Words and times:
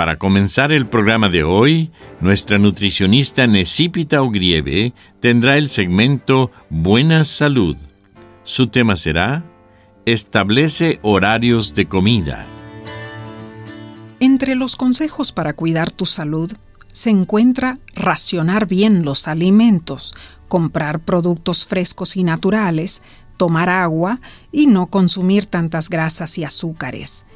para 0.00 0.16
comenzar 0.16 0.72
el 0.72 0.86
programa 0.86 1.28
de 1.28 1.44
hoy, 1.44 1.90
nuestra 2.22 2.56
nutricionista 2.56 3.46
Necipita 3.46 4.22
Ogrieve 4.22 4.94
tendrá 5.20 5.58
el 5.58 5.68
segmento 5.68 6.50
Buena 6.70 7.26
Salud. 7.26 7.76
Su 8.42 8.68
tema 8.68 8.96
será 8.96 9.44
Establece 10.06 11.00
horarios 11.02 11.74
de 11.74 11.86
comida. 11.86 12.46
Entre 14.20 14.54
los 14.54 14.74
consejos 14.74 15.32
para 15.32 15.52
cuidar 15.52 15.90
tu 15.90 16.06
salud 16.06 16.50
se 16.90 17.10
encuentra 17.10 17.78
racionar 17.94 18.66
bien 18.66 19.04
los 19.04 19.28
alimentos, 19.28 20.14
comprar 20.48 21.00
productos 21.00 21.66
frescos 21.66 22.16
y 22.16 22.24
naturales, 22.24 23.02
tomar 23.36 23.68
agua 23.68 24.22
y 24.50 24.66
no 24.66 24.86
consumir 24.86 25.44
tantas 25.44 25.90
grasas 25.90 26.38
y 26.38 26.44
azúcares 26.44 27.26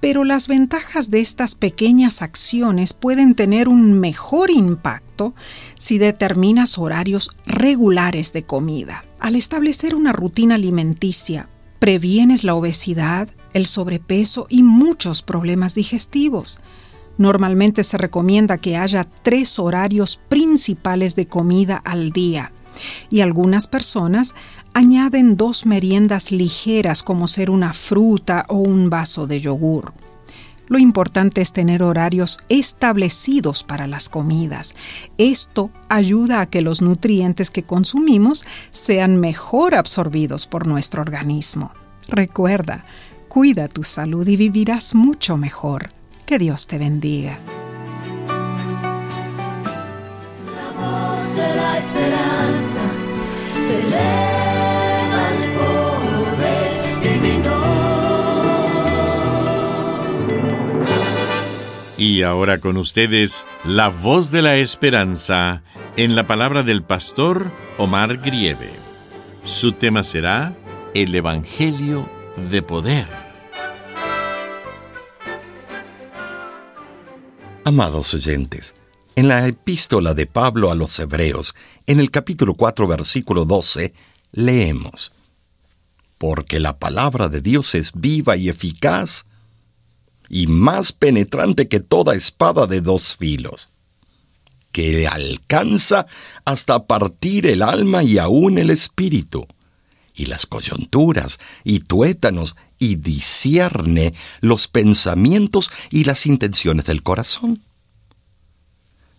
pero 0.00 0.24
las 0.24 0.48
ventajas 0.48 1.10
de 1.10 1.20
estas 1.20 1.54
pequeñas 1.54 2.22
acciones 2.22 2.92
pueden 2.92 3.34
tener 3.34 3.68
un 3.68 3.98
mejor 3.98 4.50
impacto 4.50 5.34
si 5.78 5.98
determinas 5.98 6.78
horarios 6.78 7.36
regulares 7.46 8.32
de 8.32 8.44
comida. 8.44 9.04
Al 9.18 9.34
establecer 9.34 9.94
una 9.94 10.12
rutina 10.12 10.54
alimenticia, 10.54 11.48
previenes 11.78 12.44
la 12.44 12.54
obesidad, 12.54 13.28
el 13.52 13.66
sobrepeso 13.66 14.46
y 14.48 14.62
muchos 14.62 15.22
problemas 15.22 15.74
digestivos. 15.74 16.60
Normalmente 17.16 17.82
se 17.82 17.98
recomienda 17.98 18.58
que 18.58 18.76
haya 18.76 19.08
tres 19.22 19.58
horarios 19.58 20.20
principales 20.28 21.16
de 21.16 21.26
comida 21.26 21.76
al 21.84 22.12
día 22.12 22.52
y 23.10 23.20
algunas 23.20 23.66
personas 23.66 24.34
añaden 24.78 25.36
dos 25.36 25.66
meriendas 25.66 26.30
ligeras 26.30 27.02
como 27.02 27.26
ser 27.26 27.50
una 27.50 27.72
fruta 27.72 28.46
o 28.48 28.58
un 28.58 28.90
vaso 28.90 29.26
de 29.26 29.40
yogur. 29.40 29.92
Lo 30.68 30.78
importante 30.78 31.40
es 31.40 31.52
tener 31.52 31.82
horarios 31.82 32.38
establecidos 32.48 33.64
para 33.64 33.88
las 33.88 34.08
comidas. 34.08 34.76
Esto 35.16 35.72
ayuda 35.88 36.40
a 36.40 36.46
que 36.46 36.62
los 36.62 36.80
nutrientes 36.80 37.50
que 37.50 37.64
consumimos 37.64 38.44
sean 38.70 39.16
mejor 39.16 39.74
absorbidos 39.74 40.46
por 40.46 40.68
nuestro 40.68 41.02
organismo. 41.02 41.72
Recuerda, 42.06 42.84
cuida 43.28 43.66
tu 43.66 43.82
salud 43.82 44.28
y 44.28 44.36
vivirás 44.36 44.94
mucho 44.94 45.36
mejor. 45.36 45.88
Que 46.24 46.38
Dios 46.38 46.68
te 46.68 46.78
bendiga. 46.78 47.36
La 50.54 50.70
voz 50.70 51.34
de 51.34 51.56
la 51.56 51.78
esperanza 51.78 52.82
Y 61.98 62.22
ahora 62.22 62.60
con 62.60 62.76
ustedes, 62.76 63.44
la 63.64 63.88
voz 63.88 64.30
de 64.30 64.40
la 64.40 64.56
esperanza 64.56 65.64
en 65.96 66.14
la 66.14 66.28
palabra 66.28 66.62
del 66.62 66.84
pastor 66.84 67.50
Omar 67.76 68.18
Grieve. 68.18 68.70
Su 69.42 69.72
tema 69.72 70.04
será 70.04 70.56
el 70.94 71.12
Evangelio 71.12 72.08
de 72.36 72.62
Poder. 72.62 73.08
Amados 77.64 78.14
oyentes, 78.14 78.76
en 79.16 79.26
la 79.26 79.48
epístola 79.48 80.14
de 80.14 80.26
Pablo 80.26 80.70
a 80.70 80.76
los 80.76 80.96
Hebreos, 81.00 81.56
en 81.88 81.98
el 81.98 82.12
capítulo 82.12 82.54
4, 82.54 82.86
versículo 82.86 83.44
12, 83.44 83.92
leemos, 84.30 85.10
Porque 86.16 86.60
la 86.60 86.78
palabra 86.78 87.26
de 87.26 87.40
Dios 87.40 87.74
es 87.74 87.90
viva 87.92 88.36
y 88.36 88.48
eficaz, 88.48 89.24
y 90.28 90.46
más 90.46 90.92
penetrante 90.92 91.68
que 91.68 91.80
toda 91.80 92.14
espada 92.14 92.66
de 92.66 92.80
dos 92.80 93.16
filos, 93.16 93.70
que 94.72 95.06
alcanza 95.06 96.06
hasta 96.44 96.86
partir 96.86 97.46
el 97.46 97.62
alma 97.62 98.02
y 98.02 98.18
aún 98.18 98.58
el 98.58 98.70
espíritu, 98.70 99.46
y 100.14 100.26
las 100.26 100.46
coyunturas 100.46 101.38
y 101.64 101.80
tuétanos, 101.80 102.56
y 102.78 102.96
discierne 102.96 104.14
los 104.40 104.68
pensamientos 104.68 105.70
y 105.90 106.04
las 106.04 106.26
intenciones 106.26 106.86
del 106.86 107.02
corazón. 107.02 107.62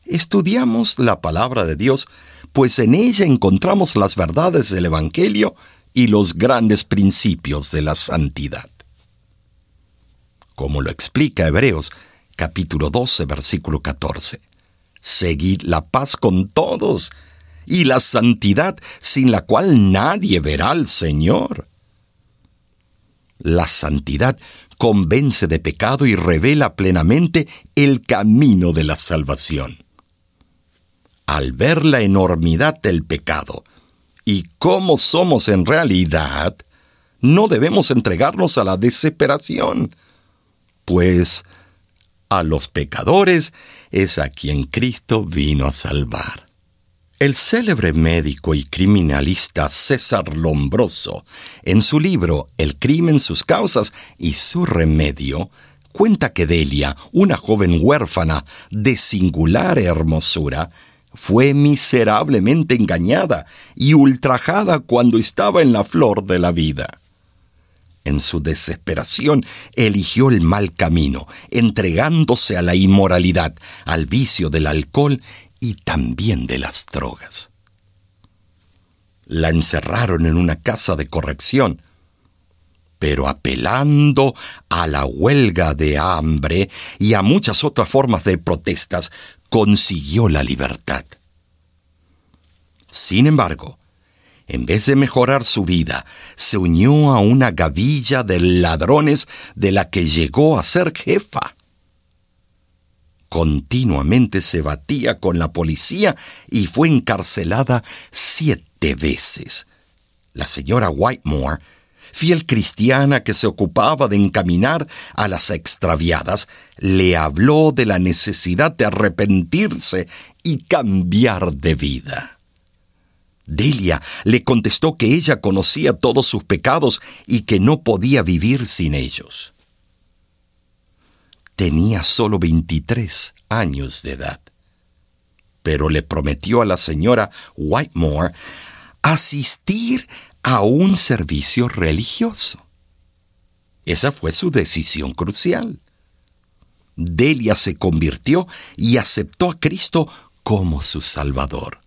Estudiamos 0.06 0.98
la 0.98 1.22
palabra 1.22 1.66
de 1.66 1.76
Dios, 1.76 2.08
pues 2.54 2.80
en 2.80 2.96
ella 2.96 3.26
encontramos 3.26 3.96
las 3.96 4.16
verdades 4.16 4.70
del 4.70 4.86
Evangelio 4.86 5.56
y 5.94 6.08
los 6.08 6.36
grandes 6.36 6.84
principios 6.84 7.72
de 7.72 7.82
la 7.82 7.96
santidad 7.96 8.70
como 10.60 10.82
lo 10.82 10.92
explica 10.92 11.48
Hebreos 11.48 11.90
capítulo 12.36 12.90
12, 12.90 13.24
versículo 13.24 13.80
14. 13.80 14.42
Seguid 15.00 15.62
la 15.62 15.86
paz 15.86 16.18
con 16.18 16.50
todos 16.50 17.14
y 17.66 17.86
la 17.86 18.02
santidad 18.02 18.78
sin 19.00 19.32
la 19.32 19.46
cual 19.46 19.94
nadie 19.94 20.42
verá 20.42 20.72
al 20.72 20.86
Señor. 20.86 21.70
La 23.38 23.68
santidad 23.68 24.38
convence 24.78 25.48
de 25.48 25.60
pecado 25.60 26.06
y 26.06 26.16
revela 26.16 26.76
plenamente 26.76 27.48
el 27.76 28.06
camino 28.06 28.74
de 28.74 28.84
la 28.84 28.98
salvación. 28.98 29.86
Al 31.26 31.54
ver 31.54 31.86
la 31.86 32.02
enormidad 32.02 32.82
del 32.82 33.06
pecado 33.06 33.64
y 34.26 34.44
cómo 34.58 34.98
somos 34.98 35.48
en 35.48 35.66
realidad, 35.66 36.58
no 37.22 37.48
debemos 37.48 37.92
entregarnos 37.92 38.58
a 38.58 38.66
la 38.66 38.76
desesperación, 38.76 39.96
pues 40.90 41.44
a 42.30 42.42
los 42.42 42.68
pecadores 42.68 43.54
es 43.92 44.18
a 44.18 44.30
quien 44.30 44.64
Cristo 44.64 45.24
vino 45.24 45.68
a 45.68 45.72
salvar. 45.72 46.48
El 47.20 47.36
célebre 47.36 47.94
médico 47.94 48.56
y 48.56 48.64
criminalista 48.64 49.70
César 49.70 50.36
Lombroso, 50.36 51.24
en 51.62 51.84
su 51.84 52.00
libro 52.00 52.50
El 52.58 52.80
crimen, 52.80 53.20
sus 53.20 53.44
causas 53.44 53.94
y 54.18 54.34
su 54.34 54.66
remedio, 54.66 55.52
cuenta 55.92 56.34
que 56.34 56.48
Delia, 56.48 56.98
una 57.12 57.38
joven 57.38 57.78
huérfana 57.84 58.44
de 58.72 58.98
singular 58.98 59.78
hermosura, 59.78 60.72
fue 61.14 61.54
miserablemente 61.54 62.74
engañada 62.74 63.46
y 63.76 63.94
ultrajada 63.94 64.80
cuando 64.80 65.20
estaba 65.20 65.62
en 65.62 65.72
la 65.72 65.84
flor 65.84 66.26
de 66.26 66.40
la 66.40 66.52
vida 66.52 67.00
en 68.04 68.22
su 68.22 68.42
desesperación, 68.42 69.46
eligió 69.74 70.30
el 70.30 70.42
mal 70.42 70.74
camino, 70.74 71.28
entregándose 71.52 72.58
a 72.58 72.62
la 72.62 72.76
inmoralidad, 72.76 73.56
al 73.86 74.06
vicio 74.06 74.50
del 74.50 74.68
alcohol 74.68 75.22
y 75.60 75.76
también 75.76 76.48
de 76.48 76.60
las 76.60 76.86
drogas. 76.92 77.50
La 79.26 79.50
encerraron 79.50 80.26
en 80.26 80.38
una 80.38 80.62
casa 80.62 80.96
de 80.96 81.08
corrección, 81.08 81.82
pero 83.00 83.28
apelando 83.28 84.36
a 84.70 84.88
la 84.88 85.06
huelga 85.06 85.74
de 85.74 85.98
hambre 85.98 86.70
y 87.00 87.14
a 87.14 87.22
muchas 87.22 87.64
otras 87.64 87.88
formas 87.88 88.24
de 88.26 88.38
protestas, 88.38 89.12
consiguió 89.50 90.30
la 90.30 90.44
libertad. 90.44 91.06
Sin 92.90 93.28
embargo, 93.28 93.79
en 94.50 94.66
vez 94.66 94.88
de 94.88 94.96
mejorar 94.96 95.46
su 95.46 95.64
vida, 95.64 96.06
se 96.36 96.58
unió 96.58 97.14
a 97.14 97.20
una 97.20 97.52
gavilla 97.52 98.24
de 98.24 98.40
ladrones 98.40 99.28
de 99.56 99.72
la 99.72 99.90
que 99.90 100.10
llegó 100.10 100.60
a 100.60 100.64
ser 100.64 100.92
jefa. 100.96 101.56
Continuamente 103.30 104.42
se 104.42 104.62
batía 104.62 105.20
con 105.20 105.38
la 105.38 105.54
policía 105.54 106.16
y 106.50 106.66
fue 106.66 106.88
encarcelada 106.88 107.84
siete 108.12 108.96
veces. 108.96 109.68
La 110.34 110.48
señora 110.48 110.90
Whitemore, 110.90 111.62
fiel 112.12 112.48
cristiana 112.48 113.24
que 113.24 113.36
se 113.36 113.46
ocupaba 113.46 114.08
de 114.08 114.16
encaminar 114.16 114.88
a 115.14 115.28
las 115.28 115.52
extraviadas, 115.52 116.48
le 116.78 117.16
habló 117.16 117.72
de 117.72 117.86
la 117.86 118.00
necesidad 118.00 118.72
de 118.72 118.86
arrepentirse 118.86 120.08
y 120.42 120.64
cambiar 120.64 121.54
de 121.54 121.76
vida. 121.76 122.39
Delia 123.50 124.02
le 124.26 124.44
contestó 124.44 124.96
que 124.96 125.16
ella 125.16 125.42
conocía 125.42 125.94
todos 125.94 126.28
sus 126.28 126.44
pecados 126.44 127.02
y 127.26 127.42
que 127.42 127.60
no 127.60 127.82
podía 127.82 128.22
vivir 128.22 128.68
sin 128.68 128.94
ellos. 128.94 129.56
Tenía 131.56 132.04
solo 132.04 132.38
23 132.38 133.34
años 133.50 134.04
de 134.04 134.12
edad, 134.14 134.40
pero 135.64 135.90
le 135.90 136.04
prometió 136.04 136.62
a 136.62 136.66
la 136.66 136.78
señora 136.78 137.32
Whitemore 137.58 138.34
asistir 139.02 140.08
a 140.44 140.62
un 140.62 140.96
servicio 140.96 141.68
religioso. 141.68 142.66
Esa 143.86 144.12
fue 144.12 144.32
su 144.32 144.52
decisión 144.52 145.14
crucial. 145.14 145.80
Delia 146.96 147.56
se 147.56 147.76
convirtió 147.76 148.48
y 148.78 148.98
aceptó 148.98 149.50
a 149.50 149.60
Cristo 149.60 150.08
como 150.44 150.82
su 150.82 151.02
Salvador 151.02 151.80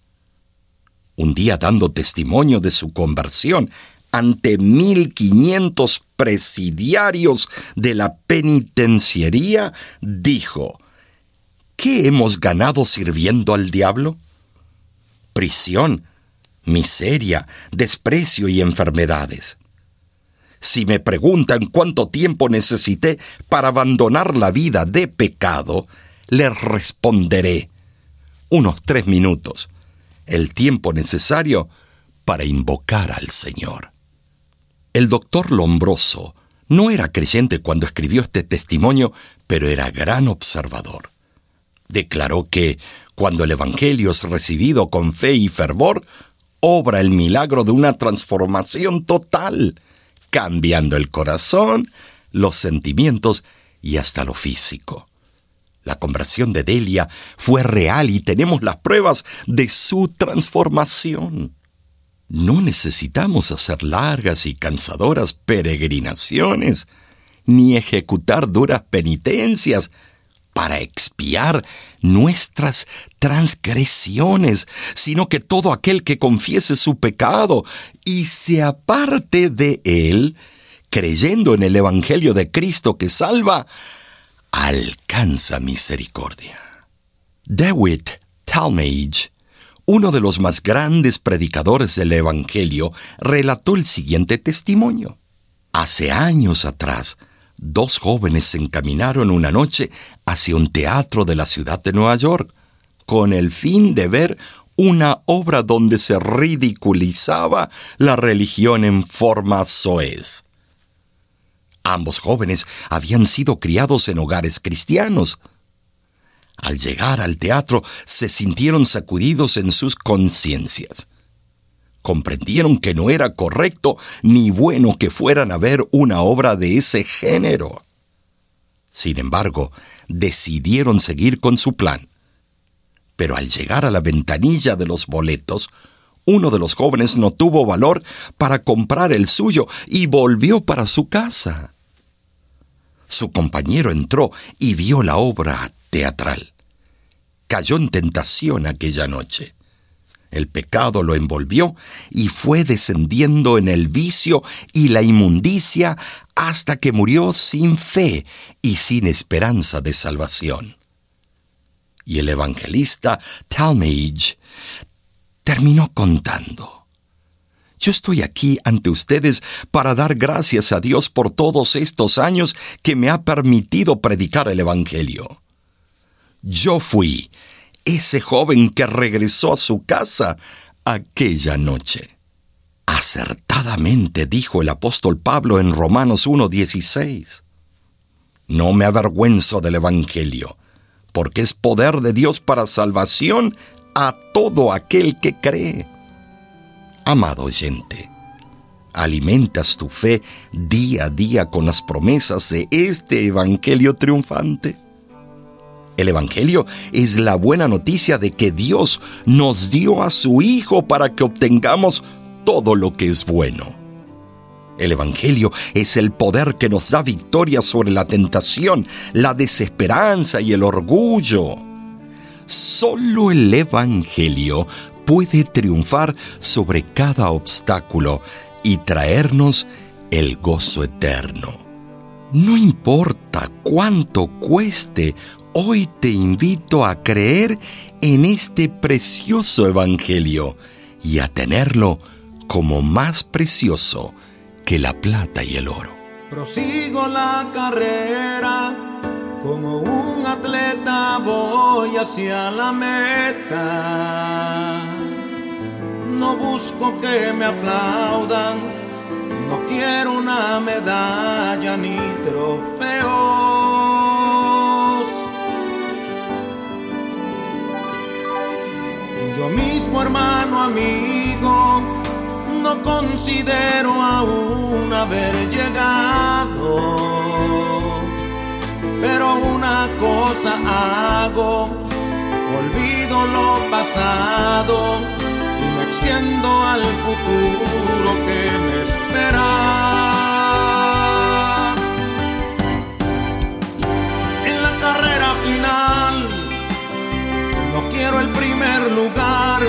un 1.16 1.34
día 1.34 1.56
dando 1.56 1.90
testimonio 1.90 2.60
de 2.60 2.70
su 2.70 2.92
conversión 2.92 3.70
ante 4.10 4.58
1500 4.58 6.04
presidiarios 6.16 7.48
de 7.76 7.94
la 7.94 8.16
penitenciaría, 8.26 9.72
dijo, 10.00 10.78
¿qué 11.76 12.06
hemos 12.06 12.38
ganado 12.38 12.84
sirviendo 12.84 13.54
al 13.54 13.70
diablo? 13.70 14.18
Prisión, 15.32 16.04
miseria, 16.64 17.48
desprecio 17.70 18.48
y 18.48 18.60
enfermedades. 18.60 19.56
Si 20.60 20.84
me 20.86 21.00
preguntan 21.00 21.66
cuánto 21.66 22.08
tiempo 22.08 22.48
necesité 22.48 23.18
para 23.48 23.68
abandonar 23.68 24.36
la 24.36 24.50
vida 24.50 24.84
de 24.84 25.08
pecado, 25.08 25.86
les 26.28 26.60
responderé 26.60 27.68
unos 28.50 28.80
tres 28.82 29.06
minutos 29.06 29.70
el 30.32 30.54
tiempo 30.54 30.92
necesario 30.92 31.68
para 32.24 32.44
invocar 32.44 33.12
al 33.12 33.28
Señor. 33.28 33.92
El 34.92 35.08
doctor 35.08 35.50
Lombroso 35.52 36.34
no 36.68 36.90
era 36.90 37.12
creyente 37.12 37.60
cuando 37.60 37.86
escribió 37.86 38.22
este 38.22 38.42
testimonio, 38.42 39.12
pero 39.46 39.68
era 39.68 39.90
gran 39.90 40.28
observador. 40.28 41.10
Declaró 41.88 42.48
que, 42.48 42.78
cuando 43.14 43.44
el 43.44 43.50
Evangelio 43.50 44.10
es 44.10 44.22
recibido 44.22 44.88
con 44.88 45.12
fe 45.12 45.34
y 45.34 45.48
fervor, 45.48 46.02
obra 46.60 47.00
el 47.00 47.10
milagro 47.10 47.64
de 47.64 47.72
una 47.72 47.92
transformación 47.92 49.04
total, 49.04 49.78
cambiando 50.30 50.96
el 50.96 51.10
corazón, 51.10 51.90
los 52.30 52.56
sentimientos 52.56 53.44
y 53.82 53.98
hasta 53.98 54.24
lo 54.24 54.32
físico. 54.32 55.08
La 55.84 55.98
conversión 55.98 56.52
de 56.52 56.62
Delia 56.62 57.08
fue 57.36 57.62
real 57.62 58.10
y 58.10 58.20
tenemos 58.20 58.62
las 58.62 58.76
pruebas 58.76 59.24
de 59.46 59.68
su 59.68 60.08
transformación. 60.08 61.54
No 62.28 62.62
necesitamos 62.62 63.50
hacer 63.50 63.82
largas 63.82 64.46
y 64.46 64.54
cansadoras 64.54 65.32
peregrinaciones, 65.34 66.86
ni 67.44 67.76
ejecutar 67.76 68.50
duras 68.50 68.82
penitencias 68.88 69.90
para 70.52 70.80
expiar 70.80 71.64
nuestras 72.00 72.86
transgresiones, 73.18 74.66
sino 74.94 75.28
que 75.28 75.40
todo 75.40 75.72
aquel 75.72 76.04
que 76.04 76.18
confiese 76.18 76.76
su 76.76 76.98
pecado 76.98 77.64
y 78.04 78.26
se 78.26 78.62
aparte 78.62 79.50
de 79.50 79.80
él, 79.84 80.36
creyendo 80.90 81.54
en 81.54 81.62
el 81.62 81.74
Evangelio 81.76 82.34
de 82.34 82.50
Cristo 82.50 82.98
que 82.98 83.08
salva, 83.08 83.66
alcanza 84.52 85.58
misericordia. 85.58 86.60
Dewitt 87.44 88.10
Talmage, 88.44 89.32
uno 89.86 90.12
de 90.12 90.20
los 90.20 90.38
más 90.38 90.62
grandes 90.62 91.18
predicadores 91.18 91.96
del 91.96 92.12
Evangelio, 92.12 92.92
relató 93.18 93.74
el 93.74 93.84
siguiente 93.84 94.38
testimonio. 94.38 95.18
Hace 95.72 96.12
años 96.12 96.64
atrás, 96.64 97.16
dos 97.56 97.98
jóvenes 97.98 98.44
se 98.44 98.58
encaminaron 98.58 99.30
una 99.30 99.50
noche 99.50 99.90
hacia 100.26 100.54
un 100.54 100.70
teatro 100.70 101.24
de 101.24 101.34
la 101.34 101.46
ciudad 101.46 101.82
de 101.82 101.92
Nueva 101.92 102.14
York, 102.16 102.54
con 103.06 103.32
el 103.32 103.50
fin 103.50 103.94
de 103.94 104.06
ver 104.06 104.38
una 104.76 105.22
obra 105.26 105.62
donde 105.62 105.98
se 105.98 106.18
ridiculizaba 106.18 107.68
la 107.98 108.16
religión 108.16 108.84
en 108.84 109.04
forma 109.04 109.64
soez. 109.64 110.41
Ambos 111.92 112.20
jóvenes 112.20 112.66
habían 112.88 113.26
sido 113.26 113.58
criados 113.58 114.08
en 114.08 114.18
hogares 114.18 114.60
cristianos. 114.60 115.38
Al 116.56 116.78
llegar 116.78 117.20
al 117.20 117.36
teatro 117.36 117.82
se 118.06 118.30
sintieron 118.30 118.86
sacudidos 118.86 119.58
en 119.58 119.72
sus 119.72 119.94
conciencias. 119.94 121.08
Comprendieron 122.00 122.78
que 122.78 122.94
no 122.94 123.10
era 123.10 123.34
correcto 123.34 123.98
ni 124.22 124.50
bueno 124.50 124.96
que 124.98 125.10
fueran 125.10 125.52
a 125.52 125.58
ver 125.58 125.84
una 125.90 126.22
obra 126.22 126.56
de 126.56 126.78
ese 126.78 127.04
género. 127.04 127.84
Sin 128.88 129.18
embargo, 129.18 129.70
decidieron 130.08 130.98
seguir 130.98 131.40
con 131.40 131.58
su 131.58 131.74
plan. 131.74 132.08
Pero 133.16 133.36
al 133.36 133.50
llegar 133.50 133.84
a 133.84 133.90
la 133.90 134.00
ventanilla 134.00 134.76
de 134.76 134.86
los 134.86 135.06
boletos, 135.06 135.68
uno 136.24 136.50
de 136.50 136.58
los 136.58 136.72
jóvenes 136.72 137.16
no 137.16 137.32
tuvo 137.32 137.66
valor 137.66 138.02
para 138.38 138.62
comprar 138.62 139.12
el 139.12 139.26
suyo 139.28 139.66
y 139.86 140.06
volvió 140.06 140.62
para 140.62 140.86
su 140.86 141.10
casa. 141.10 141.71
Su 143.12 143.30
compañero 143.30 143.90
entró 143.90 144.30
y 144.58 144.72
vio 144.72 145.02
la 145.02 145.16
obra 145.16 145.70
teatral. 145.90 146.54
Cayó 147.46 147.76
en 147.76 147.90
tentación 147.90 148.66
aquella 148.66 149.06
noche. 149.06 149.54
El 150.30 150.48
pecado 150.48 151.02
lo 151.02 151.14
envolvió 151.14 151.74
y 152.08 152.28
fue 152.28 152.64
descendiendo 152.64 153.58
en 153.58 153.68
el 153.68 153.88
vicio 153.88 154.42
y 154.72 154.88
la 154.88 155.02
inmundicia 155.02 155.98
hasta 156.34 156.76
que 156.76 156.92
murió 156.92 157.34
sin 157.34 157.76
fe 157.76 158.24
y 158.62 158.76
sin 158.76 159.06
esperanza 159.06 159.82
de 159.82 159.92
salvación. 159.92 160.78
Y 162.06 162.18
el 162.18 162.30
evangelista 162.30 163.20
Talmage 163.48 164.38
terminó 165.44 165.92
contando. 165.92 166.81
Yo 167.82 167.90
estoy 167.90 168.22
aquí 168.22 168.60
ante 168.62 168.90
ustedes 168.90 169.42
para 169.72 169.96
dar 169.96 170.14
gracias 170.14 170.70
a 170.70 170.78
Dios 170.78 171.08
por 171.08 171.32
todos 171.32 171.74
estos 171.74 172.16
años 172.16 172.54
que 172.80 172.94
me 172.94 173.10
ha 173.10 173.22
permitido 173.22 174.00
predicar 174.00 174.46
el 174.46 174.60
Evangelio. 174.60 175.42
Yo 176.42 176.78
fui 176.78 177.28
ese 177.84 178.20
joven 178.20 178.70
que 178.70 178.86
regresó 178.86 179.54
a 179.54 179.56
su 179.56 179.82
casa 179.82 180.36
aquella 180.84 181.58
noche. 181.58 182.16
Acertadamente 182.86 184.26
dijo 184.26 184.62
el 184.62 184.68
apóstol 184.68 185.18
Pablo 185.18 185.58
en 185.58 185.72
Romanos 185.72 186.28
1.16. 186.28 187.42
No 188.46 188.72
me 188.74 188.84
avergüenzo 188.84 189.60
del 189.60 189.74
Evangelio, 189.74 190.56
porque 191.12 191.40
es 191.40 191.52
poder 191.52 191.96
de 191.96 192.12
Dios 192.12 192.38
para 192.38 192.68
salvación 192.68 193.56
a 193.96 194.16
todo 194.32 194.72
aquel 194.72 195.18
que 195.18 195.34
cree. 195.34 195.91
Amado 197.04 197.44
oyente, 197.44 198.08
¿alimentas 198.92 199.76
tu 199.76 199.88
fe 199.88 200.22
día 200.52 201.06
a 201.06 201.10
día 201.10 201.46
con 201.46 201.66
las 201.66 201.82
promesas 201.82 202.48
de 202.50 202.68
este 202.70 203.26
Evangelio 203.26 203.94
triunfante? 203.94 204.76
El 205.96 206.08
Evangelio 206.08 206.64
es 206.92 207.18
la 207.18 207.34
buena 207.34 207.66
noticia 207.66 208.18
de 208.18 208.30
que 208.30 208.52
Dios 208.52 209.00
nos 209.26 209.70
dio 209.70 210.00
a 210.00 210.10
su 210.10 210.42
Hijo 210.42 210.86
para 210.86 211.12
que 211.12 211.24
obtengamos 211.24 212.04
todo 212.44 212.76
lo 212.76 212.92
que 212.92 213.08
es 213.08 213.26
bueno. 213.26 213.74
El 214.78 214.92
Evangelio 214.92 215.50
es 215.74 215.96
el 215.96 216.12
poder 216.12 216.54
que 216.54 216.68
nos 216.68 216.90
da 216.90 217.02
victoria 217.02 217.62
sobre 217.62 217.90
la 217.90 218.06
tentación, 218.06 218.86
la 219.12 219.34
desesperanza 219.34 220.40
y 220.40 220.52
el 220.52 220.62
orgullo. 220.62 221.56
Solo 222.46 223.32
el 223.32 223.52
Evangelio 223.52 224.66
puede 225.04 225.44
triunfar 225.44 226.14
sobre 226.38 226.82
cada 226.82 227.30
obstáculo 227.30 228.20
y 228.62 228.78
traernos 228.78 229.66
el 230.10 230.36
gozo 230.36 230.84
eterno. 230.84 231.48
No 232.32 232.56
importa 232.56 233.50
cuánto 233.62 234.26
cueste, 234.26 235.14
hoy 235.52 235.88
te 236.00 236.08
invito 236.10 236.84
a 236.84 237.02
creer 237.02 237.58
en 238.00 238.24
este 238.24 238.68
precioso 238.68 239.66
Evangelio 239.66 240.56
y 241.02 241.18
a 241.18 241.28
tenerlo 241.28 241.98
como 242.46 242.82
más 242.82 243.24
precioso 243.24 244.14
que 244.64 244.78
la 244.78 244.92
plata 245.00 245.42
y 245.44 245.56
el 245.56 245.68
oro. 245.68 245.94
Prosigo 246.30 247.06
la 247.08 247.50
carrera, 247.52 248.74
como 249.42 249.78
un 249.78 250.26
atleta 250.26 251.18
voy 251.18 251.96
hacia 251.96 252.50
la 252.50 252.72
meta. 252.72 253.64
No 256.10 256.36
busco 256.36 257.00
que 257.00 257.32
me 257.32 257.46
aplaudan, 257.46 258.58
no 259.48 259.66
quiero 259.66 260.12
una 260.12 260.60
medalla 260.60 261.76
ni 261.76 261.98
trofeo 262.24 263.62
Yo 269.36 269.48
mismo, 269.48 270.00
hermano, 270.00 270.62
amigo, 270.62 271.82
no 272.62 272.82
considero 272.82 273.90
aún 274.00 274.92
haber 274.92 275.34
llegado. 275.48 277.41
Pero 279.02 279.34
una 279.34 279.88
cosa 279.98 280.52
hago, 281.24 281.64
olvido 282.60 283.26
lo 283.36 283.58
pasado 283.68 285.00
y 285.60 285.64
me 285.76 285.82
extiendo 285.88 286.48
al 286.72 286.82
futuro 287.04 288.10
que 288.26 288.40
me 288.64 288.76
espera. 288.86 289.50
En 294.46 294.56
la 294.62 294.72
carrera 294.84 295.30
final 295.46 296.14
no 297.74 297.80
quiero 297.90 298.20
el 298.20 298.28
primer 298.28 298.80
lugar, 298.92 299.62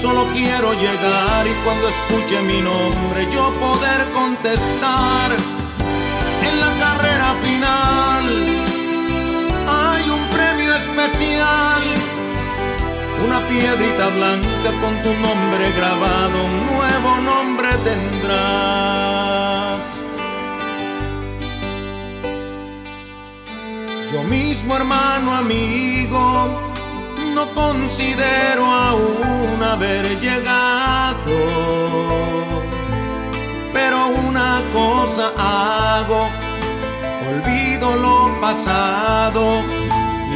solo 0.00 0.24
quiero 0.32 0.72
llegar 0.72 1.46
y 1.46 1.52
cuando 1.64 1.88
escuche 1.88 2.40
mi 2.40 2.62
nombre 2.62 3.28
yo 3.30 3.52
poder 3.60 4.10
contestar. 4.14 5.36
En 6.48 6.60
la 6.60 6.70
carrera 6.78 7.03
una 13.24 13.40
piedrita 13.48 14.08
blanca 14.08 14.70
con 14.80 14.94
tu 15.02 15.12
nombre 15.14 15.72
grabado, 15.72 16.44
un 16.44 16.66
nuevo 16.66 17.20
nombre 17.20 17.68
tendrás. 17.88 19.78
Yo 24.12 24.22
mismo, 24.22 24.76
hermano, 24.76 25.34
amigo, 25.34 26.72
no 27.34 27.52
considero 27.54 28.66
aún 28.66 29.62
haber 29.62 30.20
llegado. 30.20 31.34
Pero 33.72 34.08
una 34.08 34.62
cosa 34.72 35.32
hago, 35.36 36.28
olvido 37.28 37.96
lo 37.96 38.40
pasado 38.40 39.73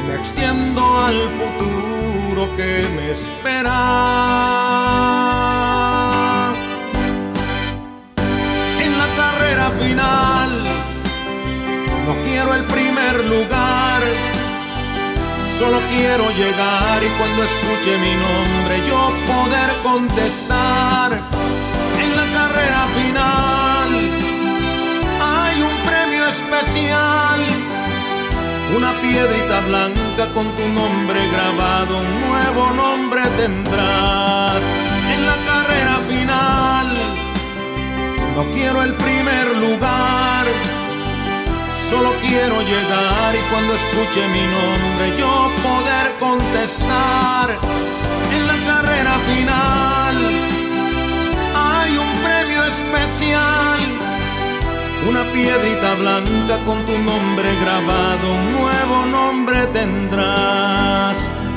me 0.09 0.15
extiendo 0.15 0.83
al 1.01 1.21
futuro 1.39 2.57
que 2.57 2.83
me 2.97 3.11
espera. 3.11 3.75
En 8.81 8.93
la 8.99 9.09
carrera 9.21 9.71
final, 9.83 10.51
no 12.07 12.15
quiero 12.25 12.55
el 12.55 12.65
primer 12.65 13.25
lugar 13.27 14.03
Solo 15.59 15.81
quiero 15.91 16.31
llegar 16.37 17.03
y 17.03 17.09
cuando 17.19 17.43
escuche 17.43 17.99
mi 17.99 18.15
nombre 18.15 18.81
yo 18.87 19.13
poder 19.27 19.71
contestar. 19.83 21.38
Piedrita 29.11 29.61
blanca 29.69 30.25
con 30.35 30.47
tu 30.57 30.69
nombre 30.69 31.21
grabado, 31.29 31.99
un 31.99 32.11
nuevo 32.29 32.71
nombre 32.73 33.23
tendrás. 33.37 34.63
En 35.15 35.21
la 35.31 35.37
carrera 35.49 35.97
final 36.13 36.87
no 38.37 38.43
quiero 38.53 38.83
el 38.83 38.93
primer 38.95 39.47
lugar 39.65 40.47
Solo 41.91 42.13
quiero 42.21 42.61
llegar 42.61 43.35
y 43.35 43.39
cuando 43.51 43.73
escuche 43.73 44.29
mi 44.29 44.45
nombre 44.57 45.17
yo 45.19 45.51
poder 45.63 46.07
contestar. 46.21 47.49
En 48.31 48.47
la 48.47 48.57
carrera 48.67 49.19
final 49.31 50.08
Una 55.09 55.23
piedrita 55.33 55.95
blanca 55.95 56.59
con 56.65 56.85
tu 56.85 56.99
nombre 56.99 57.51
grabado, 57.63 58.27
un 58.41 58.53
nuevo 58.53 59.07
nombre 59.07 59.67
tendrás. 59.73 61.17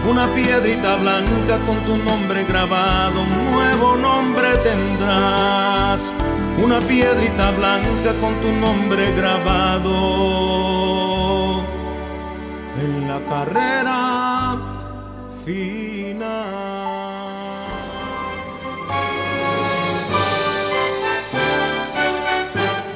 Una 0.09 0.27
piedrita 0.33 0.95
blanca 0.95 1.59
con 1.67 1.77
tu 1.85 1.97
nombre 1.97 2.43
grabado, 2.45 3.21
un 3.21 3.51
nuevo 3.51 3.97
nombre 3.97 4.49
tendrás 4.63 5.99
una 6.63 6.79
piedrita 6.79 7.51
blanca 7.51 8.13
con 8.21 8.33
tu 8.41 8.51
nombre 8.53 9.11
grabado 9.13 9.91
en 12.79 13.07
la 13.07 13.19
carrera 13.25 14.57
final. 15.43 17.20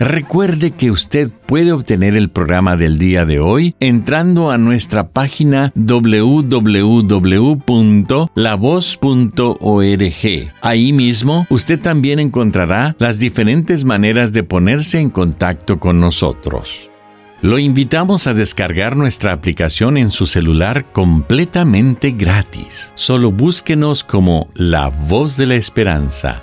Recuerde 0.00 0.70
que 0.70 0.90
usted 0.90 1.30
puede 1.44 1.72
obtener 1.72 2.16
el 2.16 2.30
programa 2.30 2.78
del 2.78 2.96
día 2.96 3.26
de 3.26 3.38
hoy 3.38 3.74
entrando 3.80 4.50
a 4.50 4.56
nuestra 4.56 5.10
página 5.10 5.72
www.lavoz.org. 5.74 6.54
Ahí 10.62 10.92
mismo 10.94 11.46
usted 11.50 11.78
también 11.78 12.18
encontrará 12.18 12.96
las 12.98 13.18
diferentes 13.18 13.84
maneras 13.84 14.32
de 14.32 14.42
ponerse 14.42 15.00
en 15.00 15.10
contacto 15.10 15.78
con 15.78 16.00
nosotros. 16.00 16.90
Lo 17.42 17.58
invitamos 17.58 18.26
a 18.26 18.32
descargar 18.32 18.96
nuestra 18.96 19.34
aplicación 19.34 19.98
en 19.98 20.08
su 20.08 20.24
celular 20.24 20.86
completamente 20.92 22.12
gratis. 22.12 22.92
Solo 22.94 23.32
búsquenos 23.32 24.02
como 24.02 24.48
La 24.54 24.88
Voz 24.88 25.36
de 25.36 25.44
la 25.44 25.56
Esperanza 25.56 26.42